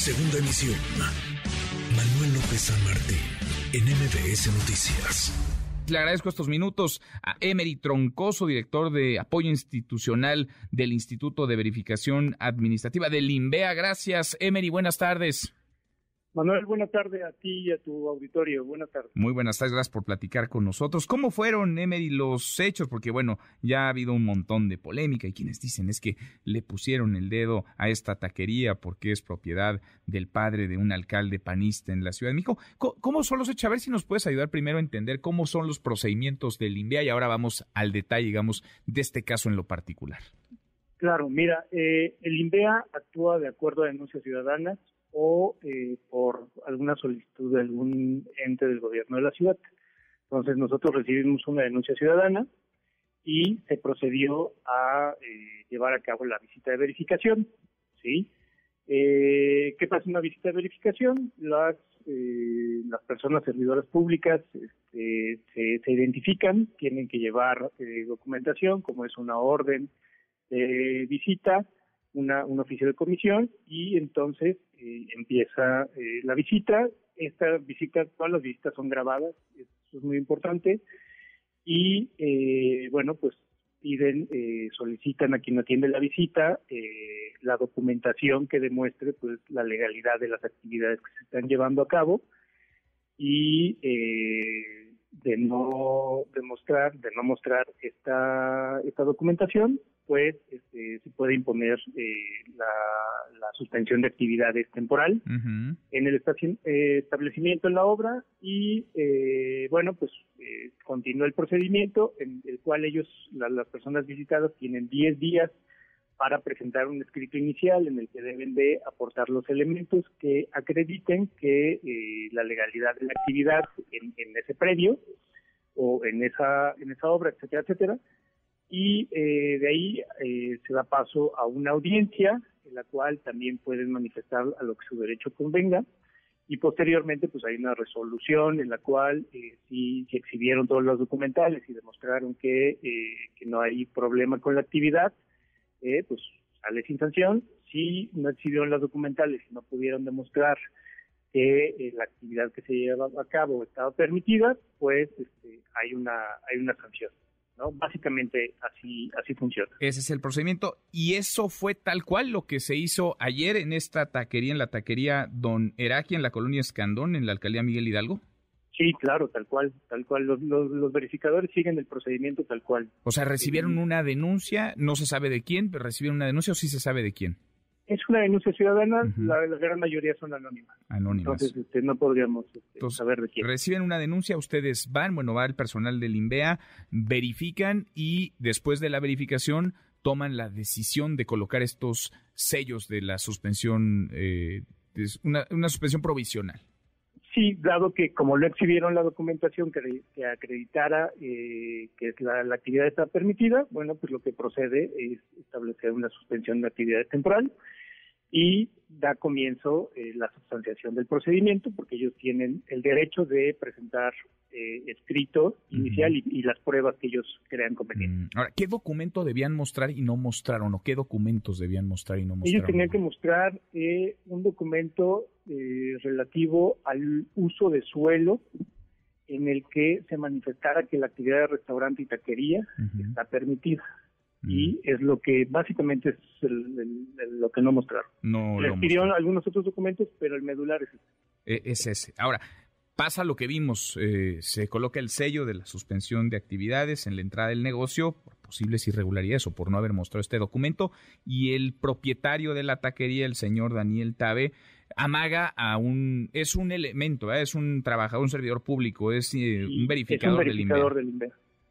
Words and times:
Segunda 0.00 0.38
emisión. 0.38 0.78
Manuel 1.94 2.32
López 2.32 2.58
San 2.58 2.84
Martín, 2.84 3.18
en 3.74 3.84
MBS 3.84 4.46
Noticias. 4.46 5.30
Le 5.88 5.98
agradezco 5.98 6.30
estos 6.30 6.48
minutos 6.48 7.02
a 7.22 7.36
Emery 7.40 7.76
Troncoso, 7.76 8.46
director 8.46 8.90
de 8.90 9.18
apoyo 9.18 9.50
institucional 9.50 10.48
del 10.70 10.94
Instituto 10.94 11.46
de 11.46 11.56
Verificación 11.56 12.34
Administrativa 12.38 13.10
del 13.10 13.30
INVEA. 13.30 13.74
Gracias, 13.74 14.38
Emery. 14.40 14.70
Buenas 14.70 14.96
tardes. 14.96 15.52
Manuel, 16.32 16.64
buenas 16.64 16.92
tardes 16.92 17.24
a 17.24 17.32
ti 17.32 17.62
y 17.66 17.72
a 17.72 17.78
tu 17.78 18.08
auditorio. 18.08 18.64
Buenas 18.64 18.88
tardes. 18.90 19.10
Muy 19.14 19.32
buenas 19.32 19.58
tardes, 19.58 19.72
gracias 19.72 19.92
por 19.92 20.04
platicar 20.04 20.48
con 20.48 20.64
nosotros. 20.64 21.08
¿Cómo 21.08 21.32
fueron, 21.32 21.76
Emery, 21.76 22.08
los 22.08 22.60
hechos? 22.60 22.86
Porque, 22.86 23.10
bueno, 23.10 23.40
ya 23.62 23.86
ha 23.86 23.88
habido 23.88 24.12
un 24.12 24.24
montón 24.24 24.68
de 24.68 24.78
polémica 24.78 25.26
y 25.26 25.32
quienes 25.32 25.60
dicen 25.60 25.88
es 25.88 26.00
que 26.00 26.16
le 26.44 26.62
pusieron 26.62 27.16
el 27.16 27.30
dedo 27.30 27.64
a 27.78 27.88
esta 27.88 28.14
taquería 28.14 28.76
porque 28.76 29.10
es 29.10 29.22
propiedad 29.22 29.80
del 30.06 30.28
padre 30.28 30.68
de 30.68 30.76
un 30.76 30.92
alcalde 30.92 31.40
panista 31.40 31.92
en 31.92 32.04
la 32.04 32.12
Ciudad 32.12 32.30
de 32.30 32.34
México. 32.34 32.58
¿Cómo 32.78 33.24
son 33.24 33.40
los 33.40 33.48
hechos? 33.48 33.64
A 33.64 33.70
ver 33.70 33.80
si 33.80 33.90
nos 33.90 34.04
puedes 34.04 34.28
ayudar 34.28 34.50
primero 34.50 34.76
a 34.76 34.80
entender 34.80 35.20
cómo 35.20 35.46
son 35.46 35.66
los 35.66 35.80
procedimientos 35.80 36.58
del 36.58 36.78
INVEA 36.78 37.02
y 37.02 37.08
ahora 37.08 37.26
vamos 37.26 37.66
al 37.74 37.90
detalle, 37.90 38.26
digamos, 38.26 38.62
de 38.86 39.00
este 39.00 39.24
caso 39.24 39.48
en 39.48 39.56
lo 39.56 39.64
particular. 39.64 40.20
Claro, 40.96 41.28
mira, 41.28 41.66
eh, 41.72 42.18
el 42.20 42.38
INVEA 42.38 42.84
actúa 42.92 43.40
de 43.40 43.48
acuerdo 43.48 43.82
a 43.82 43.86
denuncias 43.86 44.22
ciudadanas 44.22 44.78
o 45.12 45.56
eh, 45.62 45.96
por 46.08 46.48
alguna 46.66 46.96
solicitud 46.96 47.54
de 47.54 47.60
algún 47.60 48.28
ente 48.44 48.66
del 48.66 48.80
gobierno 48.80 49.16
de 49.16 49.22
la 49.22 49.30
ciudad. 49.30 49.58
Entonces 50.24 50.56
nosotros 50.56 50.94
recibimos 50.94 51.46
una 51.48 51.62
denuncia 51.62 51.94
ciudadana 51.94 52.46
y 53.24 53.58
se 53.68 53.76
procedió 53.76 54.52
a 54.64 55.14
eh, 55.20 55.64
llevar 55.68 55.94
a 55.94 56.00
cabo 56.00 56.24
la 56.24 56.38
visita 56.38 56.70
de 56.70 56.76
verificación. 56.76 57.48
¿sí? 58.02 58.28
Eh, 58.86 59.74
¿Qué 59.78 59.86
pasa 59.86 60.04
en 60.04 60.10
una 60.10 60.20
visita 60.20 60.48
de 60.48 60.54
verificación? 60.54 61.32
Las, 61.38 61.76
eh, 62.06 62.82
las 62.88 63.02
personas 63.02 63.44
servidoras 63.44 63.86
públicas 63.86 64.40
este, 64.54 65.40
se, 65.54 65.80
se, 65.84 65.92
identifican, 65.92 66.66
tienen 66.78 67.08
que 67.08 67.18
llevar 67.18 67.70
documentación, 68.06 68.82
como 68.82 69.04
es 69.04 69.16
una 69.18 69.38
orden 69.38 69.90
de 70.48 71.06
visita, 71.08 71.64
una, 72.14 72.44
un 72.44 72.58
oficio 72.58 72.86
de 72.86 72.94
comisión 72.94 73.50
y 73.66 73.96
entonces 73.96 74.56
eh, 74.80 75.06
empieza 75.16 75.84
eh, 75.96 76.20
la 76.24 76.34
visita. 76.34 76.88
Esta 77.16 77.58
visita, 77.58 78.04
todas 78.16 78.32
las 78.32 78.42
visitas 78.42 78.74
son 78.74 78.88
grabadas, 78.88 79.34
eso 79.56 79.98
es 79.98 80.02
muy 80.02 80.16
importante. 80.16 80.80
Y 81.64 82.10
eh, 82.18 82.88
bueno, 82.90 83.14
pues 83.14 83.36
piden, 83.80 84.28
solicitan 84.72 85.32
a 85.34 85.38
quien 85.38 85.58
atiende 85.58 85.88
la 85.88 85.98
visita 85.98 86.60
la 87.40 87.56
documentación 87.56 88.46
que 88.46 88.60
demuestre 88.60 89.14
pues 89.14 89.40
la 89.48 89.62
legalidad 89.62 90.20
de 90.20 90.28
las 90.28 90.44
actividades 90.44 91.00
que 91.00 91.12
se 91.18 91.24
están 91.24 91.48
llevando 91.48 91.80
a 91.80 91.88
cabo 91.88 92.20
y 93.16 93.78
de 95.12 95.36
no 95.36 96.24
demostrar, 96.34 96.92
de 96.94 97.10
no 97.16 97.22
mostrar 97.22 97.66
esta, 97.82 98.80
esta 98.84 99.04
documentación, 99.04 99.80
pues 100.06 100.34
este, 100.50 100.98
se 101.04 101.10
puede 101.10 101.34
imponer 101.34 101.78
eh, 101.96 102.14
la, 102.56 102.66
suspensión 103.54 104.00
de 104.00 104.08
actividades 104.08 104.70
temporal 104.70 105.20
en 105.26 106.06
el 106.06 106.22
eh, 106.64 106.98
establecimiento 106.98 107.68
en 107.68 107.74
la 107.74 107.84
obra 107.84 108.24
y 108.40 108.86
eh, 108.94 109.68
bueno 109.70 109.92
pues 109.94 110.10
continúa 110.82 111.26
el 111.26 111.34
procedimiento 111.34 112.14
en 112.18 112.40
el 112.46 112.58
cual 112.60 112.86
ellos 112.86 113.06
las 113.32 113.66
personas 113.68 114.06
visitadas 114.06 114.52
tienen 114.58 114.88
10 114.88 115.18
días 115.18 115.50
para 116.20 116.40
presentar 116.40 116.86
un 116.86 117.00
escrito 117.00 117.38
inicial 117.38 117.88
en 117.88 117.98
el 117.98 118.06
que 118.10 118.20
deben 118.20 118.54
de 118.54 118.78
aportar 118.86 119.30
los 119.30 119.48
elementos 119.48 120.04
que 120.18 120.48
acrediten 120.52 121.28
que 121.40 121.80
la 122.32 122.44
legalidad 122.44 122.94
de 122.96 123.06
la 123.06 123.14
actividad 123.16 123.64
en, 123.90 124.12
en 124.18 124.36
ese 124.36 124.54
predio 124.54 124.98
o 125.76 126.04
en 126.04 126.22
esa 126.22 126.74
en 126.78 126.92
esa 126.92 127.08
obra 127.08 127.30
etcétera 127.30 127.62
etcétera. 127.62 127.98
Y 128.68 129.08
eh, 129.12 129.58
de 129.60 129.68
ahí 129.68 130.02
eh, 130.22 130.60
se 130.66 130.74
da 130.74 130.84
paso 130.84 131.32
a 131.38 131.46
una 131.46 131.70
audiencia 131.70 132.38
en 132.66 132.74
la 132.74 132.84
cual 132.84 133.18
también 133.20 133.56
pueden 133.56 133.90
manifestar 133.90 134.44
a 134.60 134.62
lo 134.62 134.74
que 134.74 134.86
su 134.90 134.98
derecho 134.98 135.32
convenga. 135.32 135.84
Y 136.48 136.58
posteriormente 136.58 137.28
pues 137.28 137.44
hay 137.46 137.56
una 137.56 137.74
resolución 137.74 138.60
en 138.60 138.68
la 138.68 138.76
cual 138.76 139.26
eh, 139.32 139.56
si, 139.68 140.06
exhibieron 140.12 140.68
todos 140.68 140.84
los 140.84 140.98
documentales 140.98 141.62
y 141.66 141.72
demostraron 141.72 142.34
que, 142.34 142.78
eh, 142.82 143.16
que 143.36 143.46
no 143.46 143.62
hay 143.62 143.86
problema 143.86 144.38
con 144.38 144.54
la 144.54 144.60
actividad, 144.60 145.14
pues 146.08 146.20
sale 146.62 146.82
sin 146.82 146.98
sanción. 146.98 147.44
Si 147.70 148.10
no 148.12 148.30
exhibieron 148.30 148.70
los 148.70 148.80
documentales 148.80 149.40
y 149.50 149.54
no 149.54 149.62
pudieron 149.62 150.04
demostrar 150.04 150.58
que 151.32 151.92
la 151.94 152.04
actividad 152.04 152.52
que 152.52 152.62
se 152.62 152.72
llevaba 152.72 153.22
a 153.22 153.24
cabo 153.24 153.62
estaba 153.62 153.92
permitida, 153.92 154.56
pues 154.78 155.08
este, 155.18 155.60
hay 155.74 155.94
una 155.94 156.18
hay 156.50 156.58
una 156.58 156.74
sanción. 156.74 157.10
Básicamente 157.74 158.54
así, 158.62 159.10
así 159.22 159.34
funciona. 159.34 159.70
Ese 159.80 160.00
es 160.00 160.10
el 160.10 160.20
procedimiento. 160.20 160.78
Y 160.90 161.14
eso 161.14 161.50
fue 161.50 161.74
tal 161.74 162.04
cual 162.04 162.30
lo 162.30 162.46
que 162.46 162.58
se 162.58 162.74
hizo 162.74 163.16
ayer 163.20 163.56
en 163.56 163.74
esta 163.74 164.06
taquería, 164.06 164.52
en 164.52 164.58
la 164.58 164.68
taquería 164.68 165.28
Don 165.30 165.74
Heraki, 165.76 166.14
en 166.14 166.22
la 166.22 166.30
colonia 166.30 166.60
Escandón, 166.60 167.16
en 167.16 167.26
la 167.26 167.32
alcaldía 167.32 167.62
Miguel 167.62 167.86
Hidalgo. 167.86 168.22
Sí, 168.80 168.94
claro, 168.94 169.28
tal 169.28 169.46
cual, 169.46 169.74
tal 169.90 170.06
cual. 170.06 170.24
Los, 170.24 170.40
los, 170.40 170.90
verificadores 170.90 171.50
siguen 171.52 171.78
el 171.78 171.84
procedimiento 171.84 172.44
tal 172.44 172.62
cual. 172.62 172.88
O 173.02 173.10
sea, 173.10 173.26
recibieron 173.26 173.76
una 173.76 174.02
denuncia, 174.02 174.72
no 174.78 174.96
se 174.96 175.04
sabe 175.04 175.28
de 175.28 175.42
quién, 175.42 175.70
pero 175.70 175.84
recibieron 175.84 176.16
una 176.16 176.24
denuncia 176.24 176.52
o 176.52 176.54
sí 176.54 176.66
se 176.66 176.80
sabe 176.80 177.02
de 177.02 177.12
quién. 177.12 177.36
Es 177.86 178.00
una 178.08 178.20
denuncia 178.20 178.50
ciudadana, 178.54 179.02
la, 179.18 179.44
gran 179.58 179.80
mayoría 179.80 180.14
son 180.18 180.32
anónimas. 180.32 180.78
Anónimas. 180.88 181.42
Entonces 181.42 181.54
este, 181.58 181.82
no 181.82 181.96
podríamos 181.96 182.46
este, 182.54 182.88
saber 182.88 183.20
de 183.20 183.28
quién. 183.28 183.46
Reciben 183.46 183.82
una 183.82 183.98
denuncia, 183.98 184.38
ustedes 184.38 184.90
van, 184.90 185.14
bueno, 185.14 185.34
va 185.34 185.44
el 185.44 185.54
personal 185.54 186.00
del 186.00 186.16
INVEA, 186.16 186.58
verifican 186.90 187.86
y 187.94 188.32
después 188.38 188.80
de 188.80 188.88
la 188.88 189.00
verificación 189.00 189.74
toman 190.00 190.38
la 190.38 190.48
decisión 190.48 191.16
de 191.16 191.26
colocar 191.26 191.60
estos 191.60 192.14
sellos 192.32 192.88
de 192.88 193.02
la 193.02 193.18
suspensión, 193.18 194.08
eh, 194.14 194.62
una, 195.22 195.46
una 195.50 195.68
suspensión 195.68 196.00
provisional. 196.00 196.62
Sí, 197.32 197.56
dado 197.60 197.94
que 197.94 198.12
como 198.12 198.36
lo 198.36 198.46
exhibieron 198.46 198.94
la 198.94 199.04
documentación 199.04 199.70
que, 199.70 200.02
que 200.14 200.26
acreditara 200.26 201.12
eh, 201.20 201.88
que 201.96 202.12
la, 202.18 202.42
la, 202.42 202.56
actividad 202.56 202.88
está 202.88 203.06
permitida, 203.06 203.66
bueno, 203.70 203.94
pues 203.94 204.10
lo 204.10 204.18
que 204.18 204.32
procede 204.32 204.90
es 204.98 205.20
establecer 205.38 205.92
una 205.92 206.08
suspensión 206.08 206.60
de 206.60 206.66
actividad 206.66 207.06
temporal 207.06 207.52
y 208.30 208.70
da 208.88 209.14
comienzo 209.14 209.90
eh, 209.94 210.12
la 210.14 210.30
sustanciación 210.34 210.94
del 210.94 211.06
procedimiento 211.06 211.70
porque 211.74 211.96
ellos 211.96 212.12
tienen 212.18 212.62
el 212.68 212.82
derecho 212.82 213.24
de 213.24 213.56
presentar 213.58 214.12
eh, 214.52 214.82
escrito 214.88 215.58
inicial 215.70 216.12
y, 216.16 216.42
las 216.42 216.58
pruebas 216.58 216.96
que 216.96 217.06
ellos 217.06 217.24
crean 217.48 217.76
convenientes. 217.76 218.34
Mm, 218.34 218.38
ahora, 218.38 218.50
¿qué 218.56 218.66
documento 218.66 219.22
debían 219.22 219.54
mostrar 219.54 219.92
y 219.92 220.02
no 220.02 220.16
mostraron 220.16 220.74
o 220.74 220.82
qué 220.82 220.96
documentos 220.96 221.60
debían 221.60 221.86
mostrar 221.86 222.18
y 222.18 222.24
no 222.24 222.34
mostraron? 222.34 222.56
Ellos 222.56 222.66
tenían 222.66 222.88
que 222.88 222.98
mostrar 222.98 223.60
eh, 223.72 224.16
un 224.26 224.42
documento 224.42 225.28
eh, 225.48 225.96
relativo 226.02 226.78
al 226.84 227.26
uso 227.36 227.70
de 227.70 227.82
suelo 227.82 228.40
en 229.28 229.46
el 229.46 229.62
que 229.72 230.02
se 230.08 230.16
manifestara 230.16 230.82
que 230.82 230.98
la 230.98 231.06
actividad 231.06 231.42
de 231.42 231.46
restaurante 231.46 232.02
y 232.02 232.06
taquería 232.06 232.66
está 232.98 233.24
permitida 233.26 233.84
y 234.42 234.80
es 234.84 235.00
lo 235.00 235.20
que 235.20 235.46
básicamente 235.48 236.10
es 236.10 236.50
lo 236.50 237.50
que 237.50 237.60
no 237.60 237.72
mostraron. 237.72 238.10
No 238.22 238.60
Les 238.60 238.78
pidieron 238.78 239.10
algunos 239.12 239.46
otros 239.46 239.64
documentos, 239.64 240.08
pero 240.18 240.34
el 240.36 240.42
medular 240.42 240.82
es 240.82 240.88
ese. 240.88 241.04
E, 241.46 241.62
es 241.64 241.86
ese. 241.86 242.14
Ahora, 242.16 242.40
pasa 242.96 243.24
lo 243.24 243.36
que 243.36 243.46
vimos, 243.46 243.98
eh, 244.00 244.38
se 244.40 244.68
coloca 244.68 245.00
el 245.00 245.08
sello 245.08 245.44
de 245.44 245.54
la 245.54 245.66
suspensión 245.66 246.30
de 246.30 246.36
actividades 246.36 247.06
en 247.06 247.16
la 247.16 247.22
entrada 247.22 247.50
del 247.50 247.62
negocio 247.62 248.12
por 248.12 248.36
posibles 248.36 248.86
irregularidades 248.88 249.46
o 249.46 249.54
por 249.54 249.70
no 249.70 249.78
haber 249.78 249.92
mostrado 249.92 250.20
este 250.20 250.38
documento 250.38 250.90
y 251.24 251.54
el 251.54 251.72
propietario 251.72 252.54
de 252.54 252.62
la 252.62 252.76
taquería, 252.76 253.26
el 253.26 253.36
señor 253.36 253.74
Daniel 253.74 254.16
Tabe, 254.16 254.52
amaga 254.96 255.46
a 255.56 255.76
un, 255.76 256.30
es 256.32 256.56
un 256.56 256.72
elemento, 256.72 257.32
es 257.32 257.54
un 257.54 257.82
trabajador, 257.82 258.22
un 258.22 258.28
servidor 258.28 258.62
público, 258.62 259.12
es, 259.12 259.34
eh, 259.34 259.64
un 259.64 259.86
verificador, 259.86 260.44
del 260.44 260.60
INVEA 260.60 261.30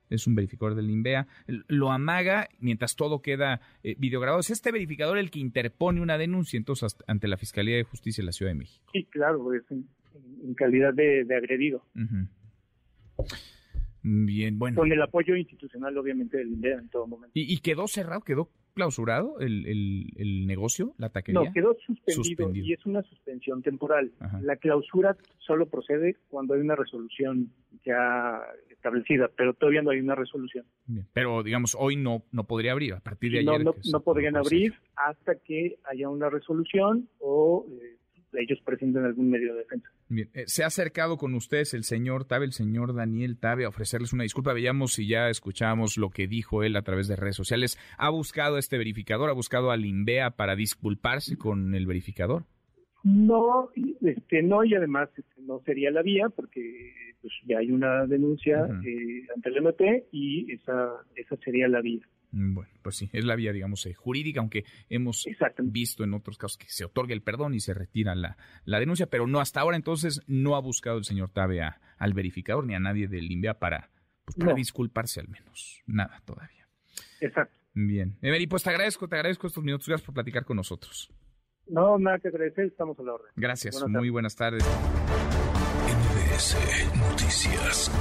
es 0.09 0.27
un 0.27 0.35
verificador 0.35 0.75
del 0.75 0.89
INVEA, 0.89 1.27
lo 1.67 1.91
amaga 1.91 2.49
mientras 2.59 2.95
todo 2.95 3.21
queda 3.21 3.61
eh, 3.83 3.95
videograbado. 3.97 4.39
¿Es 4.39 4.49
este 4.49 4.71
verificador 4.71 5.17
el 5.17 5.31
que 5.31 5.39
interpone 5.39 6.01
una 6.01 6.17
denuncia 6.17 6.57
entonces 6.57 6.97
ante 7.07 7.27
la 7.27 7.37
Fiscalía 7.37 7.77
de 7.77 7.83
Justicia 7.83 8.21
de 8.21 8.25
la 8.25 8.31
Ciudad 8.31 8.51
de 8.51 8.57
México? 8.57 8.89
Sí, 8.91 9.05
claro, 9.05 9.53
es 9.53 9.63
en, 9.71 9.87
calidad 10.55 10.93
de, 10.93 11.25
agredido. 11.35 11.83
Bien, 14.01 14.57
bueno. 14.57 14.77
Con 14.77 14.91
el 14.91 15.01
apoyo 15.01 15.35
institucional, 15.35 15.97
obviamente, 15.97 16.37
del 16.37 16.49
INVEA 16.49 16.79
en 16.79 16.89
todo 16.89 17.05
momento. 17.05 17.31
¿Y, 17.33 17.57
quedó 17.59 17.87
cerrado, 17.87 18.21
quedó 18.21 18.49
clausurado 18.79 19.39
el, 19.41 19.65
el, 20.15 20.47
negocio, 20.47 20.93
la 20.97 21.09
taquería? 21.09 21.41
No, 21.41 21.53
quedó 21.53 21.75
suspendido, 22.07 22.65
y 22.65 22.73
es 22.73 22.85
una 22.85 23.01
suspensión 23.03 23.61
temporal. 23.61 24.11
La 24.41 24.55
clausura 24.55 25.17
solo 25.39 25.67
procede 25.67 26.15
cuando 26.29 26.53
hay 26.53 26.61
una 26.61 26.75
resolución 26.75 27.51
ya 27.85 28.41
establecida, 28.69 29.29
pero 29.35 29.53
todavía 29.53 29.81
no 29.81 29.89
hay 29.91 29.99
una 29.99 30.15
resolución. 30.15 30.65
Pero, 31.11 31.43
digamos, 31.43 31.75
hoy 31.77 31.97
no 31.97 32.23
no 32.31 32.45
podría 32.45 32.71
abrir, 32.71 32.93
a 32.93 33.01
partir 33.01 33.33
de 33.33 33.39
ayer. 33.39 33.65
No, 33.65 33.75
no, 33.91 33.99
podrían 33.99 34.37
abrir 34.37 34.73
hasta 34.95 35.35
que 35.35 35.77
haya 35.83 36.07
una 36.09 36.29
resolución 36.29 37.09
o... 37.19 37.65
Eh, 37.69 37.88
ellos 38.33 38.59
presenten 38.63 39.05
algún 39.05 39.29
medio 39.29 39.53
de 39.53 39.59
defensa. 39.59 39.89
Bien, 40.07 40.29
eh, 40.33 40.43
¿se 40.47 40.63
ha 40.63 40.67
acercado 40.67 41.17
con 41.17 41.33
ustedes 41.33 41.73
el 41.73 41.83
señor 41.83 42.25
Tabe, 42.25 42.45
el 42.45 42.53
señor 42.53 42.93
Daniel 42.93 43.37
Tabe, 43.37 43.65
a 43.65 43.69
ofrecerles 43.69 44.13
una 44.13 44.23
disculpa? 44.23 44.53
Veíamos 44.53 44.93
si 44.93 45.07
ya 45.07 45.29
escuchábamos 45.29 45.97
lo 45.97 46.09
que 46.09 46.27
dijo 46.27 46.63
él 46.63 46.75
a 46.75 46.81
través 46.81 47.07
de 47.07 47.15
redes 47.15 47.35
sociales. 47.35 47.77
¿Ha 47.97 48.09
buscado 48.09 48.57
este 48.57 48.77
verificador? 48.77 49.29
¿Ha 49.29 49.33
buscado 49.33 49.71
al 49.71 49.85
INVEA 49.85 50.31
para 50.31 50.55
disculparse 50.55 51.37
con 51.37 51.75
el 51.75 51.85
verificador? 51.85 52.45
No, 53.03 53.69
este, 54.01 54.43
no, 54.43 54.63
y 54.63 54.75
además 54.75 55.09
este, 55.15 55.41
no 55.41 55.61
sería 55.65 55.89
la 55.89 56.01
vía 56.01 56.29
porque 56.29 56.93
pues, 57.21 57.33
ya 57.45 57.59
hay 57.59 57.71
una 57.71 58.05
denuncia 58.05 58.65
eh, 58.85 59.27
ante 59.33 59.49
el 59.49 59.57
MP 59.57 60.07
y 60.11 60.51
esa, 60.51 60.91
esa 61.15 61.37
sería 61.37 61.67
la 61.67 61.81
vía. 61.81 62.01
Mm, 62.31 62.53
bueno, 62.53 62.71
pues 62.81 62.95
sí, 62.95 63.09
es 63.13 63.25
la 63.25 63.35
vía, 63.35 63.51
digamos, 63.51 63.85
eh, 63.85 63.93
jurídica, 63.93 64.39
aunque 64.39 64.65
hemos 64.89 65.25
visto 65.63 66.03
en 66.03 66.13
otros 66.13 66.37
casos 66.37 66.57
que 66.57 66.69
se 66.69 66.85
otorga 66.85 67.13
el 67.13 67.21
perdón 67.21 67.53
y 67.53 67.59
se 67.59 67.73
retira 67.73 68.15
la, 68.15 68.37
la 68.65 68.79
denuncia, 68.79 69.07
pero 69.07 69.27
no 69.27 69.39
hasta 69.39 69.61
ahora 69.61 69.77
entonces 69.77 70.21
no 70.27 70.55
ha 70.55 70.61
buscado 70.61 70.97
el 70.97 71.05
señor 71.05 71.31
Tabe 71.31 71.61
al 71.61 72.13
verificador 72.13 72.65
ni 72.65 72.75
a 72.75 72.79
nadie 72.79 73.07
del 73.07 73.31
INVEA 73.31 73.59
para, 73.59 73.89
pues, 74.25 74.37
para 74.37 74.53
disculparse 74.53 75.19
al 75.19 75.27
menos. 75.27 75.81
Nada 75.85 76.21
todavía. 76.25 76.67
Exacto. 77.19 77.57
Bien. 77.73 78.17
Emery, 78.21 78.47
pues 78.47 78.63
te 78.63 78.69
agradezco, 78.69 79.07
te 79.07 79.15
agradezco 79.15 79.47
estos 79.47 79.63
minutos. 79.63 79.87
Gracias 79.87 80.05
por 80.05 80.13
platicar 80.13 80.45
con 80.45 80.57
nosotros. 80.57 81.09
No, 81.67 81.97
nada 81.99 82.19
que 82.19 82.29
agradecer, 82.29 82.65
estamos 82.65 82.99
a 82.99 83.03
la 83.03 83.13
orden. 83.13 83.31
Gracias, 83.35 83.87
muy 83.87 84.09
buenas 84.09 84.35
tardes. 84.35 84.63
NBS 85.85 86.57
Noticias. 86.97 87.91